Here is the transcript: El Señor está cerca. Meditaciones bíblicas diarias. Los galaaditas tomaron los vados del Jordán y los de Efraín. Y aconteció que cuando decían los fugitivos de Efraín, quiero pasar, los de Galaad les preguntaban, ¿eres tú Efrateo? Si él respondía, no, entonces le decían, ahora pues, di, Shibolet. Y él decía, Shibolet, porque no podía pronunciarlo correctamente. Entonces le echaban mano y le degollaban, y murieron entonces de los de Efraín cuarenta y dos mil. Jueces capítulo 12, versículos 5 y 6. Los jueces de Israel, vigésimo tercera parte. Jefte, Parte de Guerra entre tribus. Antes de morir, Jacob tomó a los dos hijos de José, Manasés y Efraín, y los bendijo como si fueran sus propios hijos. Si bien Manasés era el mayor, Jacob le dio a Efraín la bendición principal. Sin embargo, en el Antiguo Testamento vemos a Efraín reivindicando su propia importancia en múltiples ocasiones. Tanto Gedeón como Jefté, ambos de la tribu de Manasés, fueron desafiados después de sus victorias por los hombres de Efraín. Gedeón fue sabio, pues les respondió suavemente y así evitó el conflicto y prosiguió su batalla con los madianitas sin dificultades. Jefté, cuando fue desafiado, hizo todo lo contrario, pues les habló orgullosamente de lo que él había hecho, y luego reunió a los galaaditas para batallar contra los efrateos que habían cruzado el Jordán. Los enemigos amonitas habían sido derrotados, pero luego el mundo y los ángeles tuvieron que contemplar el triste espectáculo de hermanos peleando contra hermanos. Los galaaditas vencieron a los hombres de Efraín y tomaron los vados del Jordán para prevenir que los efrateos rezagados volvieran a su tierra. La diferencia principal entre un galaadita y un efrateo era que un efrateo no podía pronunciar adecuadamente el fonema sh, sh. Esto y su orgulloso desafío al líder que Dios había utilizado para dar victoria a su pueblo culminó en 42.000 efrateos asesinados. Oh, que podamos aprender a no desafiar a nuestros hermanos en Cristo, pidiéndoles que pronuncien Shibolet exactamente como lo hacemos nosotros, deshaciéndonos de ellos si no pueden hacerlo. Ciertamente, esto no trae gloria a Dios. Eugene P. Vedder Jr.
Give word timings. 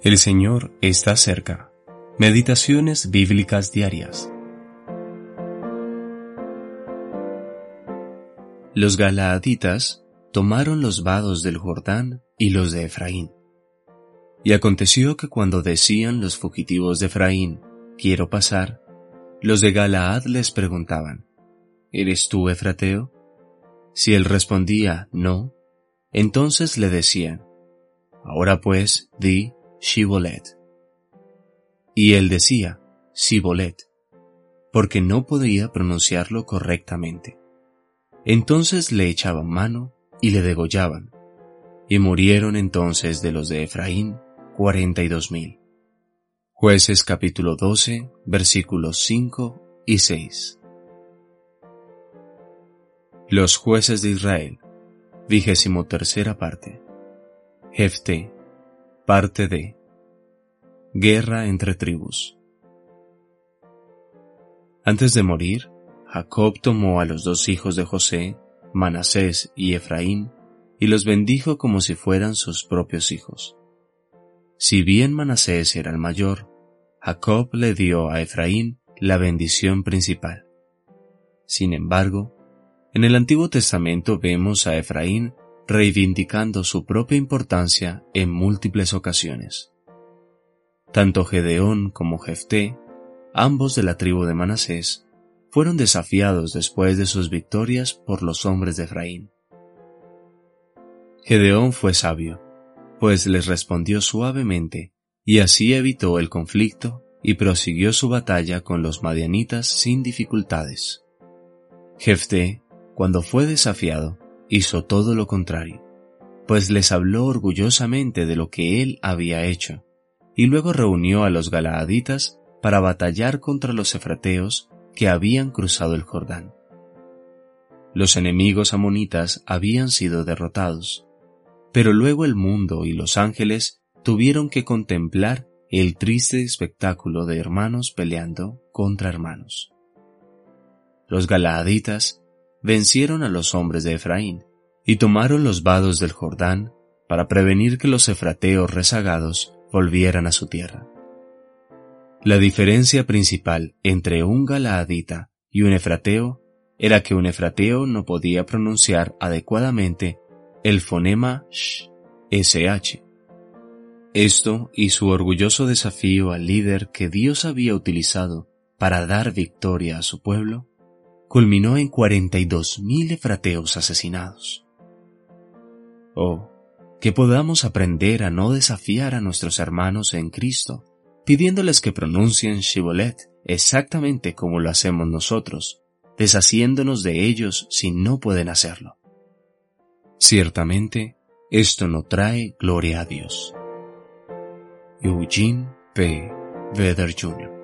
El 0.00 0.16
Señor 0.16 0.70
está 0.80 1.16
cerca. 1.16 1.72
Meditaciones 2.20 3.10
bíblicas 3.10 3.72
diarias. 3.72 4.32
Los 8.74 8.96
galaaditas 8.96 10.04
tomaron 10.32 10.82
los 10.82 11.02
vados 11.02 11.42
del 11.42 11.58
Jordán 11.58 12.22
y 12.38 12.50
los 12.50 12.70
de 12.70 12.84
Efraín. 12.84 13.32
Y 14.44 14.52
aconteció 14.52 15.16
que 15.16 15.26
cuando 15.26 15.62
decían 15.62 16.20
los 16.20 16.38
fugitivos 16.38 17.00
de 17.00 17.06
Efraín, 17.06 17.60
quiero 17.98 18.30
pasar, 18.30 18.80
los 19.42 19.60
de 19.60 19.72
Galaad 19.72 20.26
les 20.26 20.52
preguntaban, 20.52 21.26
¿eres 21.90 22.28
tú 22.28 22.48
Efrateo? 22.48 23.10
Si 23.94 24.14
él 24.14 24.26
respondía, 24.26 25.08
no, 25.10 25.52
entonces 26.12 26.78
le 26.78 26.88
decían, 26.88 27.42
ahora 28.22 28.60
pues, 28.60 29.10
di, 29.18 29.54
Shibolet. 29.80 30.58
Y 31.94 32.14
él 32.14 32.28
decía, 32.28 32.80
Shibolet, 33.14 33.88
porque 34.72 35.00
no 35.00 35.26
podía 35.26 35.72
pronunciarlo 35.72 36.46
correctamente. 36.46 37.38
Entonces 38.24 38.92
le 38.92 39.08
echaban 39.08 39.48
mano 39.48 39.94
y 40.20 40.30
le 40.30 40.42
degollaban, 40.42 41.10
y 41.88 41.98
murieron 41.98 42.56
entonces 42.56 43.22
de 43.22 43.32
los 43.32 43.48
de 43.48 43.62
Efraín 43.62 44.16
cuarenta 44.56 45.02
y 45.02 45.08
dos 45.08 45.30
mil. 45.30 45.60
Jueces 46.52 47.04
capítulo 47.04 47.54
12, 47.54 48.10
versículos 48.26 48.98
5 49.04 49.62
y 49.86 49.98
6. 49.98 50.58
Los 53.28 53.56
jueces 53.56 54.02
de 54.02 54.10
Israel, 54.10 54.58
vigésimo 55.28 55.86
tercera 55.86 56.36
parte. 56.36 56.82
Jefte, 57.72 58.32
Parte 59.08 59.48
de 59.48 59.74
Guerra 60.92 61.46
entre 61.46 61.74
tribus. 61.74 62.36
Antes 64.84 65.14
de 65.14 65.22
morir, 65.22 65.70
Jacob 66.04 66.60
tomó 66.60 67.00
a 67.00 67.06
los 67.06 67.24
dos 67.24 67.48
hijos 67.48 67.74
de 67.74 67.84
José, 67.84 68.36
Manasés 68.74 69.50
y 69.56 69.72
Efraín, 69.72 70.30
y 70.78 70.88
los 70.88 71.06
bendijo 71.06 71.56
como 71.56 71.80
si 71.80 71.94
fueran 71.94 72.34
sus 72.34 72.66
propios 72.66 73.10
hijos. 73.10 73.56
Si 74.58 74.82
bien 74.82 75.14
Manasés 75.14 75.74
era 75.74 75.90
el 75.90 75.96
mayor, 75.96 76.46
Jacob 77.00 77.48
le 77.54 77.72
dio 77.72 78.10
a 78.10 78.20
Efraín 78.20 78.78
la 79.00 79.16
bendición 79.16 79.84
principal. 79.84 80.44
Sin 81.46 81.72
embargo, 81.72 82.36
en 82.92 83.04
el 83.04 83.14
Antiguo 83.14 83.48
Testamento 83.48 84.18
vemos 84.18 84.66
a 84.66 84.76
Efraín 84.76 85.32
reivindicando 85.68 86.64
su 86.64 86.86
propia 86.86 87.18
importancia 87.18 88.02
en 88.14 88.30
múltiples 88.30 88.94
ocasiones. 88.94 89.70
Tanto 90.94 91.26
Gedeón 91.26 91.90
como 91.90 92.18
Jefté, 92.18 92.78
ambos 93.34 93.74
de 93.74 93.82
la 93.82 93.98
tribu 93.98 94.24
de 94.24 94.32
Manasés, 94.32 95.06
fueron 95.50 95.76
desafiados 95.76 96.54
después 96.54 96.96
de 96.96 97.04
sus 97.04 97.28
victorias 97.28 97.92
por 97.92 98.22
los 98.22 98.46
hombres 98.46 98.78
de 98.78 98.84
Efraín. 98.84 99.30
Gedeón 101.22 101.74
fue 101.74 101.92
sabio, 101.92 102.40
pues 102.98 103.26
les 103.26 103.44
respondió 103.44 104.00
suavemente 104.00 104.94
y 105.22 105.40
así 105.40 105.74
evitó 105.74 106.18
el 106.18 106.30
conflicto 106.30 107.04
y 107.22 107.34
prosiguió 107.34 107.92
su 107.92 108.08
batalla 108.08 108.62
con 108.62 108.80
los 108.82 109.02
madianitas 109.02 109.66
sin 109.66 110.02
dificultades. 110.02 111.04
Jefté, 111.98 112.62
cuando 112.94 113.20
fue 113.20 113.44
desafiado, 113.44 114.18
hizo 114.48 114.84
todo 114.84 115.14
lo 115.14 115.26
contrario, 115.26 115.82
pues 116.46 116.70
les 116.70 116.92
habló 116.92 117.26
orgullosamente 117.26 118.26
de 118.26 118.36
lo 118.36 118.50
que 118.50 118.82
él 118.82 118.98
había 119.02 119.44
hecho, 119.44 119.84
y 120.34 120.46
luego 120.46 120.72
reunió 120.72 121.24
a 121.24 121.30
los 121.30 121.50
galaaditas 121.50 122.40
para 122.62 122.80
batallar 122.80 123.40
contra 123.40 123.72
los 123.72 123.94
efrateos 123.94 124.70
que 124.94 125.08
habían 125.08 125.50
cruzado 125.50 125.94
el 125.94 126.02
Jordán. 126.02 126.52
Los 127.94 128.16
enemigos 128.16 128.74
amonitas 128.74 129.42
habían 129.46 129.90
sido 129.90 130.24
derrotados, 130.24 131.06
pero 131.72 131.92
luego 131.92 132.24
el 132.24 132.34
mundo 132.34 132.84
y 132.84 132.92
los 132.92 133.16
ángeles 133.16 133.82
tuvieron 134.02 134.48
que 134.50 134.64
contemplar 134.64 135.48
el 135.70 135.96
triste 135.96 136.42
espectáculo 136.42 137.26
de 137.26 137.38
hermanos 137.38 137.92
peleando 137.92 138.62
contra 138.72 139.08
hermanos. 139.10 139.70
Los 141.08 141.26
galaaditas 141.26 142.17
vencieron 142.62 143.22
a 143.22 143.28
los 143.28 143.54
hombres 143.54 143.84
de 143.84 143.94
Efraín 143.94 144.44
y 144.84 144.96
tomaron 144.96 145.44
los 145.44 145.62
vados 145.62 145.98
del 145.98 146.12
Jordán 146.12 146.72
para 147.08 147.28
prevenir 147.28 147.78
que 147.78 147.88
los 147.88 148.08
efrateos 148.08 148.72
rezagados 148.72 149.54
volvieran 149.72 150.26
a 150.26 150.32
su 150.32 150.46
tierra. 150.46 150.86
La 152.24 152.38
diferencia 152.38 153.06
principal 153.06 153.74
entre 153.82 154.24
un 154.24 154.44
galaadita 154.44 155.30
y 155.50 155.62
un 155.62 155.72
efrateo 155.72 156.42
era 156.78 157.02
que 157.02 157.14
un 157.14 157.26
efrateo 157.26 157.86
no 157.86 158.04
podía 158.04 158.44
pronunciar 158.46 159.14
adecuadamente 159.20 160.18
el 160.64 160.80
fonema 160.80 161.46
sh, 161.50 161.88
sh. 162.30 163.02
Esto 164.14 164.70
y 164.74 164.90
su 164.90 165.08
orgulloso 165.08 165.66
desafío 165.66 166.32
al 166.32 166.46
líder 166.46 166.90
que 166.92 167.08
Dios 167.08 167.44
había 167.44 167.74
utilizado 167.74 168.48
para 168.78 169.06
dar 169.06 169.32
victoria 169.32 169.98
a 169.98 170.02
su 170.02 170.22
pueblo 170.22 170.66
culminó 171.28 171.76
en 171.76 171.90
42.000 171.90 173.12
efrateos 173.12 173.76
asesinados. 173.76 174.66
Oh, 176.14 176.50
que 177.00 177.12
podamos 177.12 177.64
aprender 177.64 178.24
a 178.24 178.30
no 178.30 178.52
desafiar 178.52 179.14
a 179.14 179.20
nuestros 179.20 179.60
hermanos 179.60 180.14
en 180.14 180.30
Cristo, 180.30 180.84
pidiéndoles 181.24 181.80
que 181.80 181.92
pronuncien 181.92 182.60
Shibolet 182.60 183.30
exactamente 183.44 184.34
como 184.34 184.58
lo 184.58 184.70
hacemos 184.70 185.06
nosotros, 185.06 185.80
deshaciéndonos 186.16 187.02
de 187.02 187.24
ellos 187.26 187.66
si 187.70 187.92
no 187.92 188.18
pueden 188.18 188.48
hacerlo. 188.48 188.96
Ciertamente, 190.18 191.16
esto 191.50 191.86
no 191.86 192.02
trae 192.02 192.56
gloria 192.58 193.00
a 193.00 193.04
Dios. 193.04 193.54
Eugene 195.00 195.68
P. 195.94 196.30
Vedder 196.74 197.14
Jr. 197.18 197.57